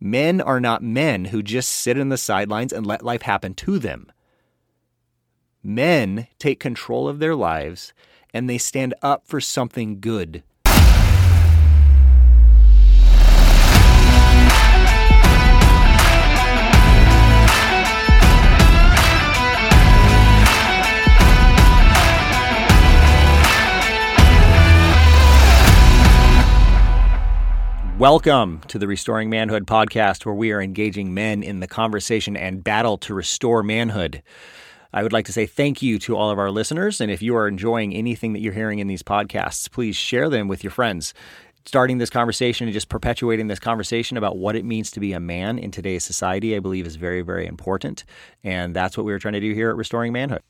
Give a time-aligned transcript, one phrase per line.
[0.00, 3.78] Men are not men who just sit in the sidelines and let life happen to
[3.78, 4.10] them.
[5.62, 7.92] Men take control of their lives
[8.32, 10.42] and they stand up for something good.
[28.00, 32.64] Welcome to the Restoring Manhood podcast, where we are engaging men in the conversation and
[32.64, 34.22] battle to restore manhood.
[34.90, 37.02] I would like to say thank you to all of our listeners.
[37.02, 40.48] And if you are enjoying anything that you're hearing in these podcasts, please share them
[40.48, 41.12] with your friends.
[41.66, 45.20] Starting this conversation and just perpetuating this conversation about what it means to be a
[45.20, 48.04] man in today's society, I believe is very, very important.
[48.42, 50.40] And that's what we are trying to do here at Restoring Manhood.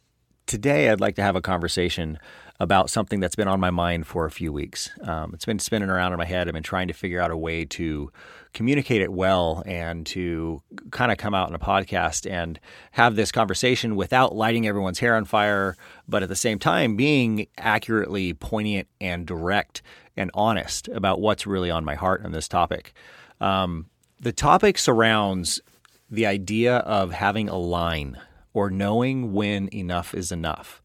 [0.47, 2.21] Today, I'd like to have a conversation
[2.61, 4.91] about something that's been on my mind for a few weeks.
[5.03, 6.47] Um, it's been spinning around in my head.
[6.47, 8.13] I've been trying to figure out a way to
[8.53, 12.61] communicate it well and to kind of come out in a podcast and
[12.93, 15.75] have this conversation without lighting everyone's hair on fire,
[16.07, 19.81] but at the same time being accurately poignant and direct
[20.15, 22.93] and honest about what's really on my heart on this topic.
[23.41, 23.87] Um,
[24.21, 25.63] the topic surrounds
[26.11, 28.19] the idea of having a line
[28.53, 30.83] or knowing when enough is enough.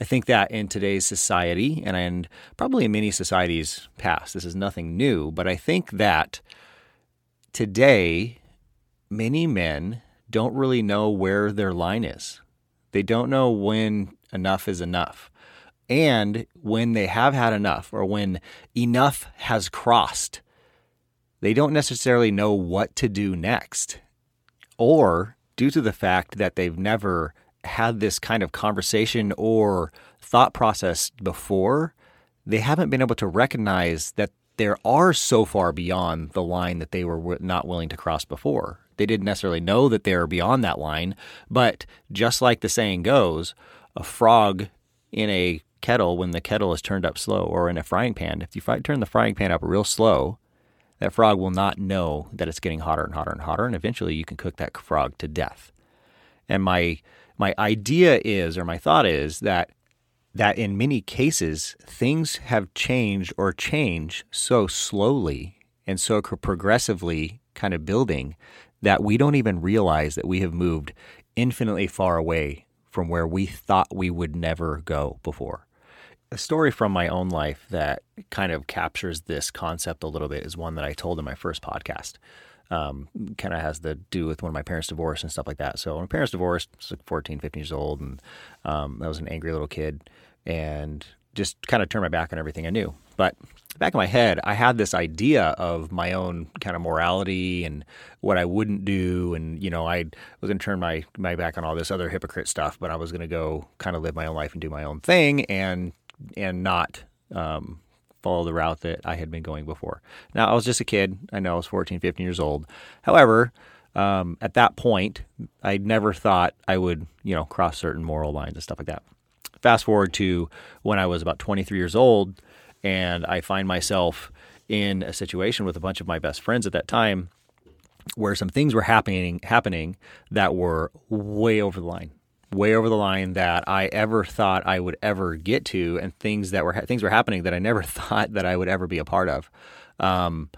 [0.00, 4.96] I think that in today's society, and, probably in many societies past, this is nothing
[4.96, 6.40] new, but I think that
[7.52, 8.38] today,
[9.08, 12.40] many men don't really know where their line is.
[12.90, 15.30] They don't know when enough is enough.
[15.88, 18.40] And when they have had enough, or when
[18.74, 20.40] enough has crossed,
[21.40, 24.00] they don't necessarily know what to do next.
[24.78, 27.34] Or due to the fact that they've never
[27.64, 31.94] had this kind of conversation or thought process before,
[32.46, 36.92] they haven't been able to recognize that there are so far beyond the line that
[36.92, 38.80] they were not willing to cross before.
[38.96, 41.16] They didn't necessarily know that they were beyond that line,
[41.50, 43.54] but just like the saying goes,
[43.96, 44.68] a frog
[45.10, 48.42] in a kettle when the kettle is turned up slow, or in a frying pan,
[48.42, 50.38] if you turn the frying pan up real slow,
[51.00, 54.14] that frog will not know that it's getting hotter and hotter and hotter, and eventually
[54.14, 55.72] you can cook that frog to death.
[56.48, 57.00] And my
[57.38, 59.70] my idea is, or my thought is, that
[60.34, 67.72] that in many cases things have changed or change so slowly and so progressively kind
[67.72, 68.34] of building
[68.82, 70.92] that we don't even realize that we have moved
[71.36, 75.66] infinitely far away from where we thought we would never go before.
[76.30, 80.44] A story from my own life that kind of captures this concept a little bit
[80.44, 82.14] is one that I told in my first podcast
[82.70, 83.08] um,
[83.38, 85.78] kind of has to do with when my parents divorced and stuff like that.
[85.78, 88.22] So my parents divorced, I was like 14, 15 years old, and
[88.64, 90.08] um, I was an angry little kid
[90.46, 91.04] and
[91.34, 92.94] just kind of turned my back on everything I knew.
[93.16, 93.36] But
[93.78, 97.84] back in my head, I had this idea of my own kind of morality and
[98.20, 99.34] what I wouldn't do.
[99.34, 100.04] And, you know, I
[100.40, 102.96] was going to turn my, my back on all this other hypocrite stuff, but I
[102.96, 105.44] was going to go kind of live my own life and do my own thing
[105.46, 105.92] and,
[106.36, 107.04] and not,
[107.34, 107.80] um,
[108.24, 110.00] follow the route that I had been going before.
[110.34, 111.18] Now, I was just a kid.
[111.32, 112.66] I know I was 14, 15 years old.
[113.02, 113.52] However,
[113.94, 115.22] um, at that point,
[115.62, 119.02] I never thought I would, you know, cross certain moral lines and stuff like that.
[119.60, 120.48] Fast forward to
[120.82, 122.40] when I was about 23 years old,
[122.82, 124.32] and I find myself
[124.68, 127.28] in a situation with a bunch of my best friends at that time
[128.16, 129.96] where some things were happening happening
[130.30, 132.10] that were way over the line
[132.54, 136.50] way over the line that I ever thought I would ever get to, and things
[136.52, 139.04] that were things were happening that I never thought that I would ever be a
[139.04, 139.50] part of.
[140.00, 140.50] Um,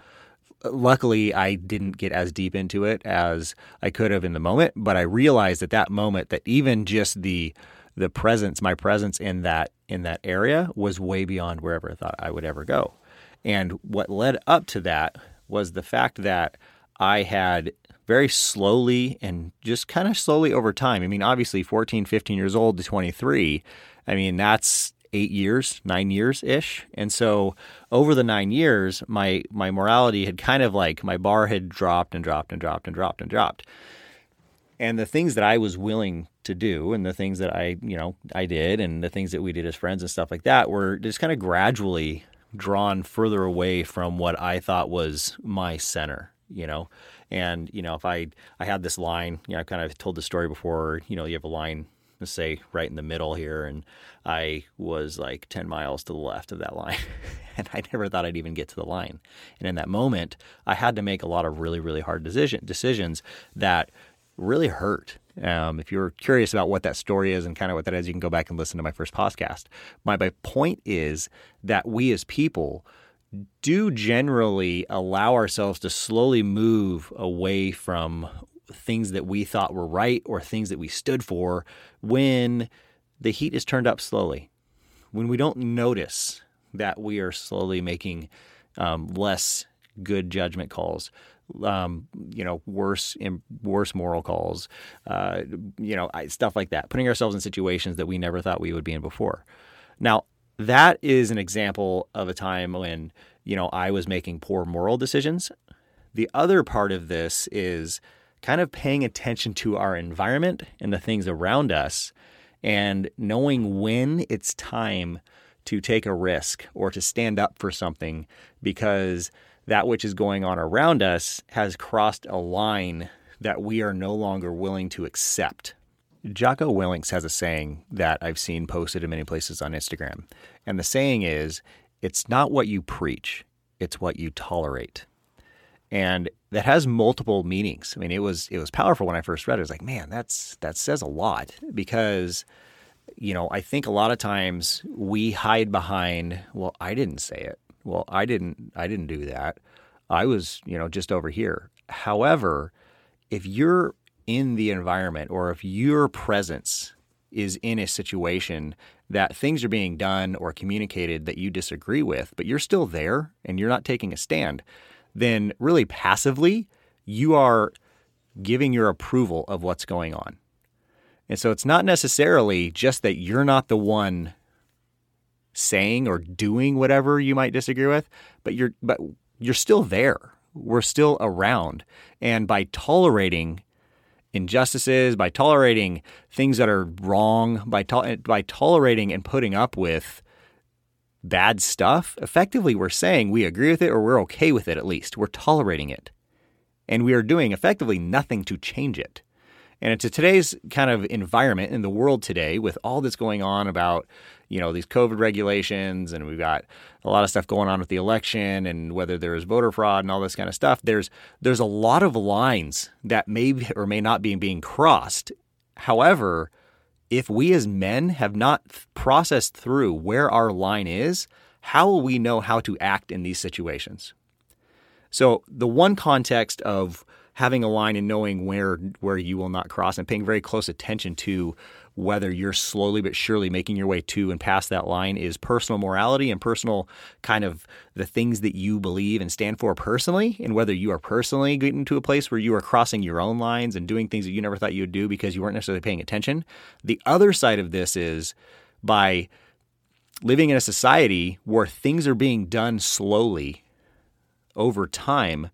[0.63, 4.73] luckily, I didn't get as deep into it as I could have in the moment,
[4.75, 7.53] but I realized at that moment that even just the
[7.95, 12.15] the presence, my presence in that in that area was way beyond wherever I thought
[12.19, 12.93] I would ever go.
[13.43, 15.15] And what led up to that
[15.47, 16.57] was the fact that
[16.99, 17.71] I had
[18.07, 21.03] very slowly and just kind of slowly over time.
[21.03, 23.63] I mean, obviously 14, 15 years old to 23.
[24.07, 26.87] I mean, that's eight years, nine years ish.
[26.93, 27.55] And so
[27.91, 32.15] over the nine years, my my morality had kind of like my bar had dropped
[32.15, 33.65] and dropped and dropped and dropped and dropped.
[34.79, 37.97] And the things that I was willing to do and the things that I, you
[37.97, 40.69] know, I did and the things that we did as friends and stuff like that
[40.69, 42.25] were just kind of gradually
[42.55, 46.89] drawn further away from what I thought was my center, you know.
[47.29, 48.27] And you know, if I
[48.59, 51.01] I had this line, you know, I kind of told the story before.
[51.07, 51.87] You know, you have a line,
[52.19, 53.85] let's say, right in the middle here, and
[54.25, 56.99] I was like ten miles to the left of that line,
[57.57, 59.19] and I never thought I'd even get to the line.
[59.59, 62.61] And in that moment, I had to make a lot of really really hard decision
[62.63, 63.21] decisions
[63.55, 63.91] that
[64.37, 65.17] really hurt.
[65.41, 68.07] Um, if you're curious about what that story is and kind of what that is,
[68.07, 69.65] you can go back and listen to my first podcast.
[70.03, 71.29] My, my point is
[71.63, 72.85] that we as people
[73.61, 78.27] do generally allow ourselves to slowly move away from
[78.71, 81.65] things that we thought were right or things that we stood for
[82.01, 82.69] when
[83.19, 84.49] the heat is turned up slowly.
[85.11, 86.41] When we don't notice
[86.73, 88.29] that we are slowly making
[88.77, 89.65] um, less
[90.03, 91.11] good judgment calls,
[91.63, 94.67] um, you know, worse and worse moral calls,
[95.07, 95.41] uh,
[95.77, 96.89] you know, stuff like that.
[96.89, 99.45] Putting ourselves in situations that we never thought we would be in before.
[99.99, 100.25] Now,
[100.57, 103.11] that is an example of a time when
[103.43, 105.51] you know I was making poor moral decisions.
[106.13, 108.01] The other part of this is
[108.41, 112.11] kind of paying attention to our environment and the things around us
[112.63, 115.19] and knowing when it's time
[115.65, 118.25] to take a risk or to stand up for something
[118.63, 119.31] because
[119.67, 124.15] that which is going on around us has crossed a line that we are no
[124.15, 125.75] longer willing to accept.
[126.33, 130.23] Jocko Willink has a saying that I've seen posted in many places on Instagram.
[130.65, 131.61] And the saying is,
[132.01, 133.45] it's not what you preach,
[133.79, 135.05] it's what you tolerate.
[135.89, 137.93] And that has multiple meanings.
[137.95, 139.61] I mean, it was it was powerful when I first read it.
[139.61, 142.45] It was like, man, that's that says a lot because
[143.15, 147.37] you know, I think a lot of times we hide behind, well, I didn't say
[147.37, 147.57] it.
[147.83, 149.59] Well, I didn't I didn't do that.
[150.09, 151.69] I was, you know, just over here.
[151.89, 152.73] However,
[153.29, 153.95] if you're
[154.27, 156.93] in the environment or if your presence
[157.31, 158.75] is in a situation
[159.09, 163.31] that things are being done or communicated that you disagree with, but you're still there
[163.45, 164.61] and you're not taking a stand,
[165.15, 166.67] then really passively,
[167.05, 167.71] you are
[168.41, 170.37] giving your approval of what's going on.
[171.29, 174.33] And so it's not necessarily just that you're not the one
[175.53, 178.09] saying or doing whatever you might disagree with,
[178.43, 178.99] but you're but
[179.39, 180.33] you're still there.
[180.53, 181.83] We're still around.
[182.21, 183.61] And by tolerating
[184.33, 186.01] injustices, by tolerating
[186.31, 190.21] things that are wrong, by to- by tolerating and putting up with
[191.23, 194.85] bad stuff, effectively we're saying we agree with it or we're okay with it at
[194.85, 195.17] least.
[195.17, 196.11] We're tolerating it.
[196.87, 199.21] And we are doing effectively nothing to change it.
[199.81, 203.67] And into today's kind of environment in the world today, with all that's going on
[203.67, 204.07] about,
[204.49, 206.65] you know, these COVID regulations, and we've got
[207.03, 210.03] a lot of stuff going on with the election, and whether there is voter fraud
[210.03, 211.09] and all this kind of stuff, there's
[211.41, 215.31] there's a lot of lines that may or may not be being crossed.
[215.75, 216.49] However,
[217.09, 218.63] if we as men have not
[218.93, 221.27] processed through where our line is,
[221.61, 224.13] how will we know how to act in these situations?
[225.09, 227.05] So the one context of
[227.37, 230.67] having a line and knowing where where you will not cross and paying very close
[230.67, 231.55] attention to
[231.93, 235.77] whether you're slowly but surely making your way to and past that line is personal
[235.77, 236.89] morality and personal
[237.21, 240.97] kind of the things that you believe and stand for personally and whether you are
[240.97, 244.25] personally getting to a place where you are crossing your own lines and doing things
[244.25, 246.43] that you never thought you would do because you weren't necessarily paying attention.
[246.83, 248.33] The other side of this is
[248.83, 249.29] by
[250.23, 253.63] living in a society where things are being done slowly
[254.55, 255.51] over time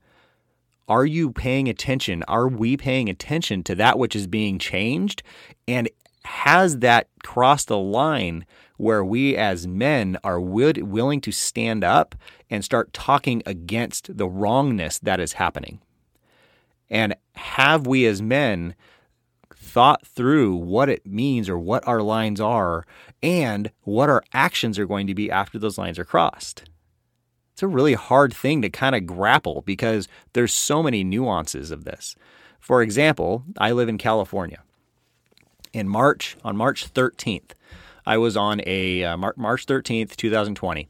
[0.87, 2.23] are you paying attention?
[2.27, 5.23] Are we paying attention to that which is being changed?
[5.67, 5.89] And
[6.25, 8.45] has that crossed a line
[8.77, 12.15] where we as men are willing to stand up
[12.49, 15.79] and start talking against the wrongness that is happening?
[16.89, 18.75] And have we as men
[19.55, 22.85] thought through what it means or what our lines are
[23.23, 26.65] and what our actions are going to be after those lines are crossed?
[27.53, 31.83] It's a really hard thing to kind of grapple because there's so many nuances of
[31.83, 32.15] this.
[32.59, 34.59] For example, I live in California.
[35.71, 37.51] In March, on March 13th,
[38.05, 40.89] I was on a uh, March 13th, 2020.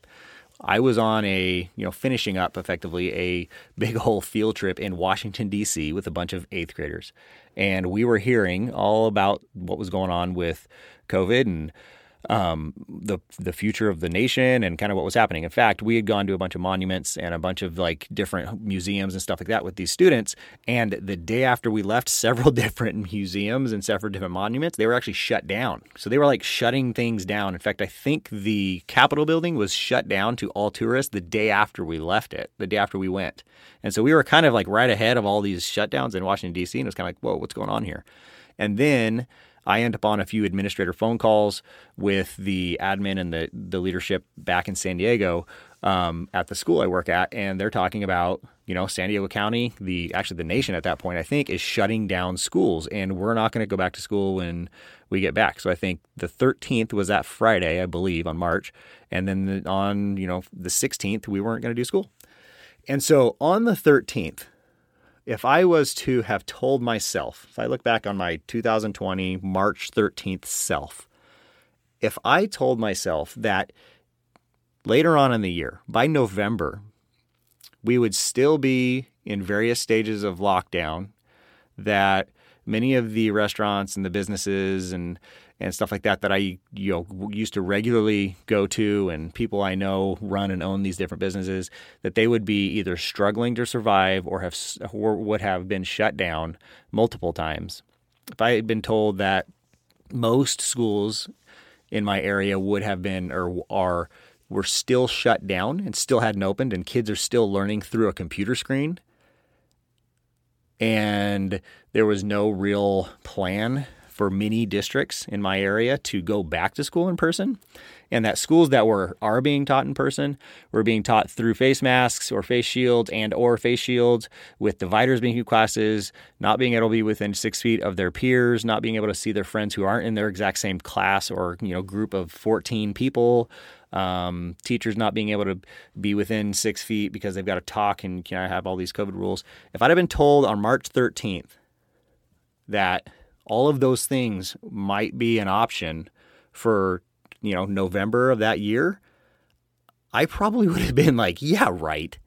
[0.62, 4.96] I was on a, you know, finishing up effectively a big whole field trip in
[4.96, 5.92] Washington, D.C.
[5.92, 7.12] with a bunch of eighth graders.
[7.58, 10.68] And we were hearing all about what was going on with
[11.10, 11.74] COVID and
[12.30, 15.44] um, the the future of the nation and kind of what was happening.
[15.44, 18.08] In fact, we had gone to a bunch of monuments and a bunch of like
[18.14, 20.36] different museums and stuff like that with these students.
[20.68, 24.94] And the day after we left, several different museums and several different monuments they were
[24.94, 25.82] actually shut down.
[25.98, 27.54] So they were like shutting things down.
[27.54, 31.50] In fact, I think the Capitol building was shut down to all tourists the day
[31.50, 33.44] after we left it, the day after we went.
[33.84, 36.54] And so we were kind of like right ahead of all these shutdowns in Washington
[36.54, 36.80] D.C.
[36.80, 38.06] and it was kind of like, whoa, what's going on here?
[38.58, 39.28] And then
[39.66, 41.64] I end up on a few administrator phone calls
[41.98, 45.46] with the admin and the, the leadership back in San Diego
[45.84, 49.28] um, at the school I work at, and they're talking about you know San Diego
[49.28, 53.18] County, the actually the nation at that point I think is shutting down schools, and
[53.18, 54.70] we're not going to go back to school when
[55.10, 55.60] we get back.
[55.60, 58.74] So I think the 13th was that Friday, I believe, on March,
[59.12, 62.10] and then on you know the 16th we weren't going to do school,
[62.88, 64.46] and so on the 13th
[65.26, 69.92] if I was to have told myself, if I look back on my 2020 March
[69.92, 71.08] 13th self,
[72.02, 73.72] if I told myself that
[74.86, 76.82] later on in the year, by November,
[77.84, 81.10] we would still be in various stages of lockdown
[81.78, 82.30] that
[82.66, 85.20] many of the restaurants and the businesses and
[85.60, 89.62] and stuff like that that I you know used to regularly go to and people
[89.62, 91.70] I know run and own these different businesses
[92.02, 94.58] that they would be either struggling to survive or have
[94.92, 96.58] or would have been shut down
[96.92, 97.82] multiple times.
[98.32, 99.48] If I had been told that
[100.12, 101.30] most schools
[101.92, 104.10] in my area would have been or are
[104.50, 108.14] were still shut down and still hadn't opened and kids are still learning through a
[108.14, 109.00] computer screen
[110.80, 111.62] and
[111.94, 116.84] there was no real plan for many districts in my area to go back to
[116.84, 117.58] school in person
[118.12, 120.38] and that schools that were are being taught in person
[120.72, 124.30] were being taught through face masks or face shields and or face shields
[124.60, 128.12] with dividers being two classes not being able to be within six feet of their
[128.12, 131.32] peers not being able to see their friends who aren't in their exact same class
[131.32, 133.50] or you know group of 14 people
[133.94, 135.60] um, teachers not being able to
[136.00, 138.92] be within six feet because they've got to talk and can I have all these
[138.92, 139.44] COVID rules.
[139.74, 141.52] If I'd have been told on March 13th
[142.68, 143.08] that
[143.46, 146.10] all of those things might be an option
[146.52, 147.02] for
[147.42, 149.02] you know November of that year,
[150.14, 152.18] I probably would have been like, yeah, right.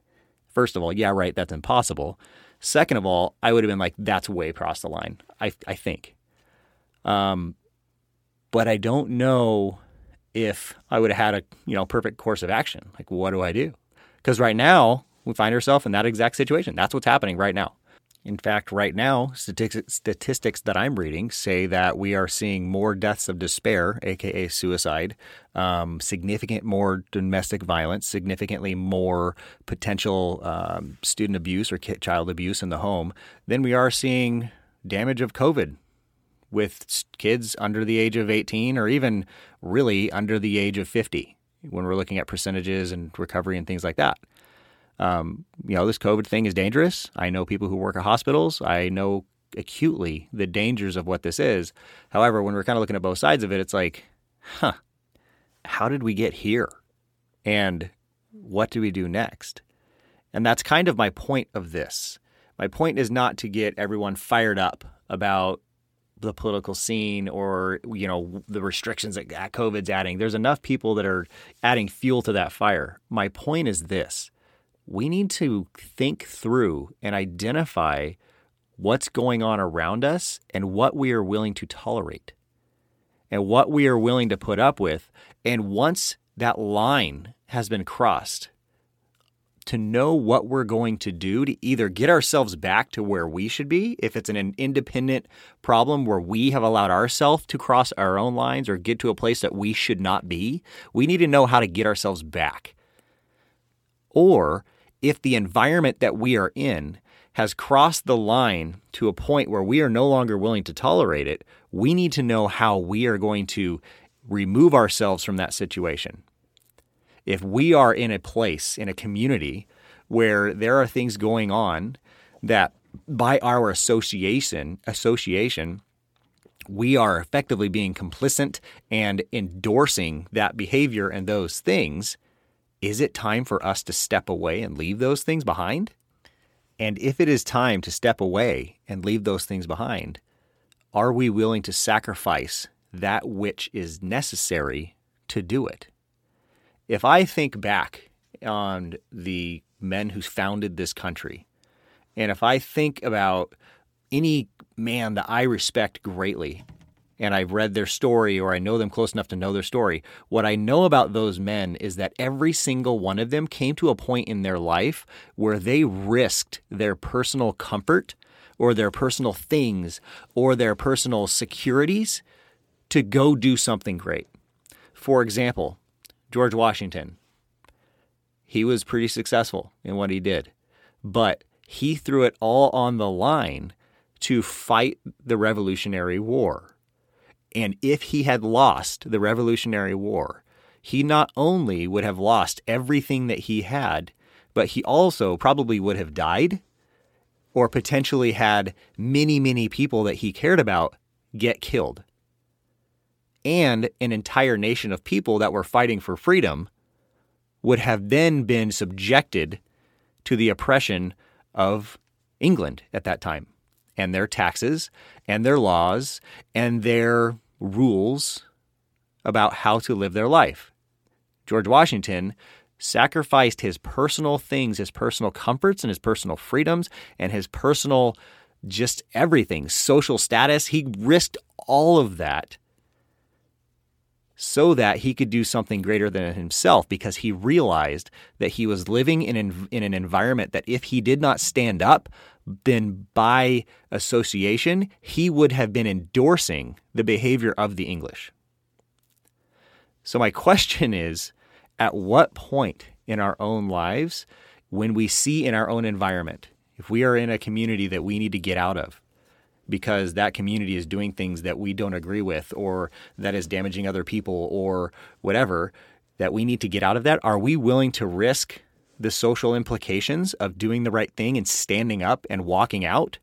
[0.49, 2.19] First of all, yeah, right, that's impossible.
[2.61, 5.21] Second of all, I would have been like, that's way across the line.
[5.41, 6.17] I I think.
[7.05, 7.55] Um,
[8.51, 9.79] but I don't know
[10.35, 12.89] if I would have had a you know perfect course of action.
[12.99, 13.75] Like, what do I do?
[14.17, 16.75] Because right now we find ourselves in that exact situation.
[16.75, 17.75] That's what's happening right now.
[18.27, 23.29] In fact, right now, statistics that I'm reading say that we are seeing more deaths
[23.29, 25.15] of despair, aka suicide,
[25.55, 32.69] um, significant more domestic violence, significantly more potential um, student abuse or child abuse in
[32.69, 33.15] the home
[33.47, 34.51] than we are seeing
[34.85, 35.77] damage of COVID
[36.51, 39.25] with kids under the age of 18 or even
[39.63, 41.37] really under the age of 50
[41.71, 44.19] when we're looking at percentages and recovery and things like that.
[44.99, 47.11] Um, you know, this COVID thing is dangerous.
[47.17, 48.63] I know people who work at hospitals.
[48.63, 49.25] I know
[49.57, 51.73] acutely the dangers of what this is.
[52.11, 54.05] However, when we're kind of looking at both sides of it, it's like,
[54.59, 54.73] huh,
[55.65, 56.71] how did we get here?
[57.45, 57.91] And
[58.31, 59.63] what do we do next?
[60.33, 62.19] And that's kind of my point of this.
[62.59, 65.61] My point is not to get everyone fired up about
[66.19, 70.19] the political scene or you know the restrictions that COVID's adding.
[70.19, 71.27] There's enough people that are
[71.63, 73.01] adding fuel to that fire.
[73.11, 74.31] My point is this:
[74.87, 78.13] we need to think through and identify
[78.77, 82.33] what's going on around us and what we are willing to tolerate
[83.31, 85.11] and what we are willing to put up with.
[85.45, 88.51] And once that line has been crossed,
[89.67, 93.49] to know what we're going to do to either get ourselves back to where we
[93.49, 95.27] should be, if it's an independent
[95.61, 99.15] problem where we have allowed ourselves to cross our own lines or get to a
[99.15, 100.63] place that we should not be,
[100.93, 102.75] we need to know how to get ourselves back.
[104.11, 104.65] Or
[105.09, 106.99] if the environment that we are in
[107.35, 111.29] has crossed the line to a point where we are no longer willing to tolerate
[111.29, 113.81] it, we need to know how we are going to
[114.29, 116.23] remove ourselves from that situation.
[117.25, 119.67] If we are in a place, in a community
[120.09, 121.97] where there are things going on
[122.43, 122.73] that
[123.07, 125.83] by our association, association,
[126.69, 128.61] we are effectively being complicit
[128.91, 132.17] and endorsing that behavior and those things,
[132.87, 135.91] is it time for us to step away and leave those things behind?
[136.79, 140.21] And if it is time to step away and leave those things behind,
[140.95, 144.95] are we willing to sacrifice that which is necessary
[145.29, 145.89] to do it?
[146.87, 148.11] If I think back
[148.45, 151.45] on the men who founded this country,
[152.15, 153.53] and if I think about
[154.13, 156.65] any man that I respect greatly
[157.19, 160.03] and I've read their story or I know them close enough to know their story,
[160.29, 163.89] what I know about those men is that every single one of them came to
[163.89, 168.15] a point in their life where they risked their personal comfort
[168.59, 170.01] or their personal things
[170.35, 172.23] or their personal securities
[172.89, 174.29] to go do something great.
[174.93, 175.79] For example,
[176.31, 177.17] George Washington,
[178.45, 180.53] he was pretty successful in what he did,
[181.03, 183.73] but he threw it all on the line
[184.21, 186.76] to fight the Revolutionary War
[187.55, 190.43] and if he had lost the Revolutionary War,
[190.81, 194.13] he not only would have lost everything that he had,
[194.55, 196.61] but he also probably would have died
[197.55, 200.95] or potentially had many, many people that he cared about
[201.37, 202.05] get killed.
[203.45, 206.69] And an entire nation of people that were fighting for freedom
[207.63, 209.59] would have then been subjected
[210.25, 211.15] to the oppression
[211.55, 211.99] of
[212.39, 213.47] England at that time
[213.97, 214.91] and their taxes
[215.27, 216.21] and their laws
[216.55, 218.45] and their rules
[219.25, 220.73] about how to live their life.
[221.47, 222.35] George Washington
[222.79, 228.17] sacrificed his personal things, his personal comforts and his personal freedoms and his personal
[228.67, 230.67] just everything, social status.
[230.67, 231.37] He risked
[231.67, 232.59] all of that
[234.37, 238.89] so that he could do something greater than himself because he realized that he was
[238.89, 242.09] living in an, in an environment that if he did not stand up,
[242.65, 248.33] then by association, he would have been endorsing the behavior of the English.
[250.03, 251.33] So, my question is
[251.79, 254.27] at what point in our own lives,
[254.71, 258.19] when we see in our own environment, if we are in a community that we
[258.19, 259.01] need to get out of,
[259.69, 263.87] because that community is doing things that we don't agree with or that is damaging
[263.87, 265.73] other people or whatever,
[266.19, 267.19] that we need to get out of that?
[267.23, 268.61] Are we willing to risk
[268.99, 273.19] the social implications of doing the right thing and standing up and walking out?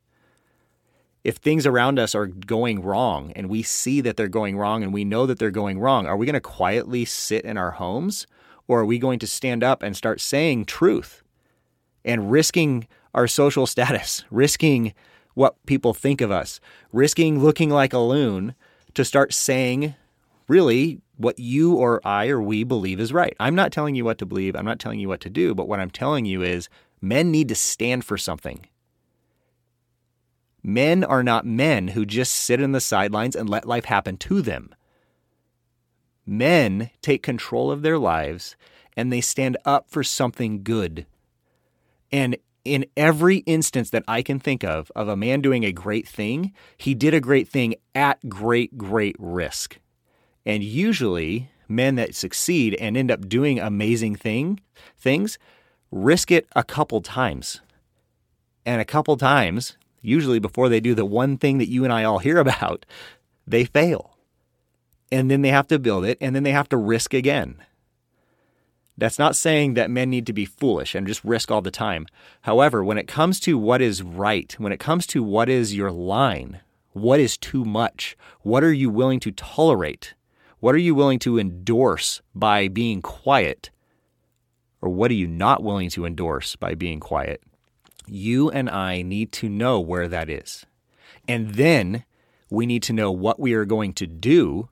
[1.24, 4.94] If things around us are going wrong and we see that they're going wrong and
[4.94, 8.28] we know that they're going wrong, are we going to quietly sit in our homes
[8.68, 11.24] or are we going to stand up and start saying truth
[12.04, 14.94] and risking our social status, risking
[15.34, 16.60] what people think of us,
[16.92, 18.56] risking looking like a loon
[18.94, 19.96] to start saying
[20.54, 23.36] really what you or I or we believe is right.
[23.40, 25.68] I'm not telling you what to believe, I'm not telling you what to do, but
[25.68, 26.70] what I'm telling you is
[27.02, 28.68] men need to stand for something.
[30.62, 34.42] Men are not men who just sit in the sidelines and let life happen to
[34.44, 34.76] them.
[36.26, 38.56] Men take control of their lives
[38.96, 41.08] and they stand up for something good.
[42.12, 46.08] And in every instance that I can think of of a man doing a great
[46.08, 49.80] thing, he did a great thing at great, great risk.
[50.46, 54.60] And usually, men that succeed and end up doing amazing thing
[54.98, 55.38] things
[55.92, 57.62] risk it a couple times.
[58.66, 62.04] And a couple times, usually before they do the one thing that you and I
[62.04, 62.86] all hear about,
[63.46, 64.18] they fail.
[65.12, 67.58] And then they have to build it and then they have to risk again.
[68.98, 72.06] That's not saying that men need to be foolish and just risk all the time.
[72.42, 75.92] However, when it comes to what is right, when it comes to what is your
[75.92, 76.60] line,
[76.92, 80.14] what is too much, what are you willing to tolerate,
[80.64, 83.70] what are you willing to endorse by being quiet,
[84.82, 87.44] or what are you not willing to endorse by being quiet,
[88.08, 90.66] you and I need to know where that is.
[91.28, 92.06] And then
[92.50, 94.70] we need to know what we are going to do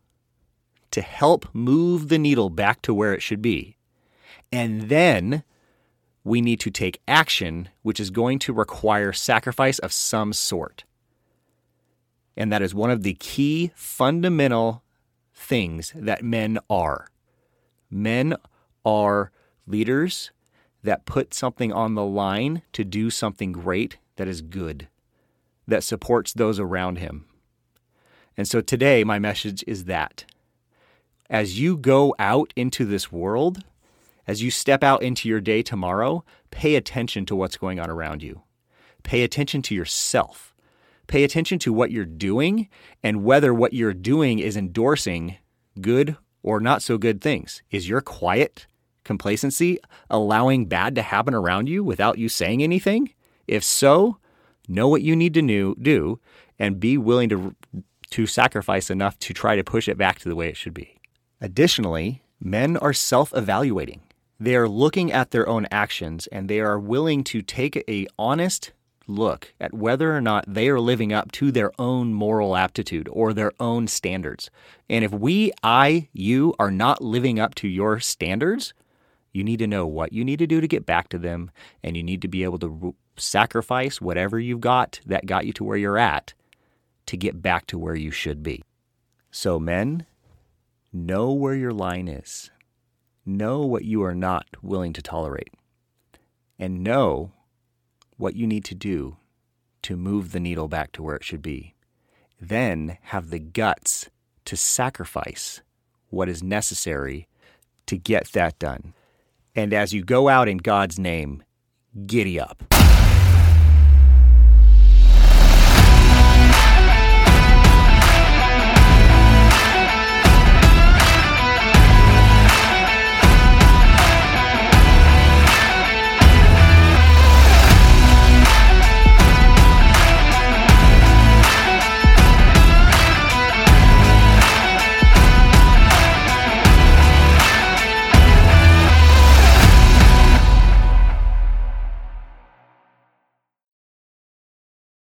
[0.92, 3.76] to help move the needle back to where it should be.
[4.50, 5.44] And then
[6.24, 10.86] we need to take action, which is going to require sacrifice of some sort.
[12.38, 14.84] And that is one of the key fundamental
[15.42, 17.08] things that men are.
[17.90, 18.36] Men
[18.86, 19.32] are
[19.68, 20.32] leaders
[20.84, 24.88] that put something on the line to do something great that is good,
[25.68, 27.26] that supports those around him.
[28.38, 30.26] And so today, my message is that
[31.30, 33.64] as you go out into this world,
[34.28, 38.22] as you step out into your day tomorrow, pay attention to what's going on around
[38.24, 38.42] you.
[39.04, 40.51] Pay attention to yourself.
[41.12, 42.70] Pay attention to what you're doing
[43.04, 45.36] and whether what you're doing is endorsing
[45.82, 47.62] good or not so good things.
[47.70, 48.66] Is your quiet
[49.04, 49.78] complacency
[50.10, 53.10] allowing bad to happen around you without you saying anything?
[53.46, 54.20] If so,
[54.70, 56.22] know what you need to do
[56.58, 57.58] and be willing to,
[58.12, 60.98] to sacrifice enough to try to push it back to the way it should be.
[61.42, 64.00] Additionally, men are self evaluating.
[64.40, 68.72] They are looking at their own actions and they are willing to take a honest
[69.16, 73.34] look at whether or not they are living up to their own moral aptitude or
[73.34, 74.50] their own standards.
[74.90, 78.74] And if we, I, you are not living up to your standards,
[79.32, 81.52] you need to know what you need to do to get back to them
[81.84, 85.64] and you need to be able to sacrifice whatever you've got that got you to
[85.64, 86.34] where you're at
[87.06, 88.64] to get back to where you should be.
[89.32, 90.06] So men,
[90.92, 92.52] know where your line is.
[93.26, 95.54] Know what you are not willing to tolerate,
[96.58, 97.34] and know
[98.22, 99.18] what you need to do
[99.82, 101.74] to move the needle back to where it should be.
[102.40, 104.10] Then have the guts
[104.46, 105.62] to sacrifice
[106.10, 107.28] what is necessary
[107.88, 108.94] to get that done.
[109.56, 111.44] And as you go out in God's name,
[112.06, 112.71] giddy up.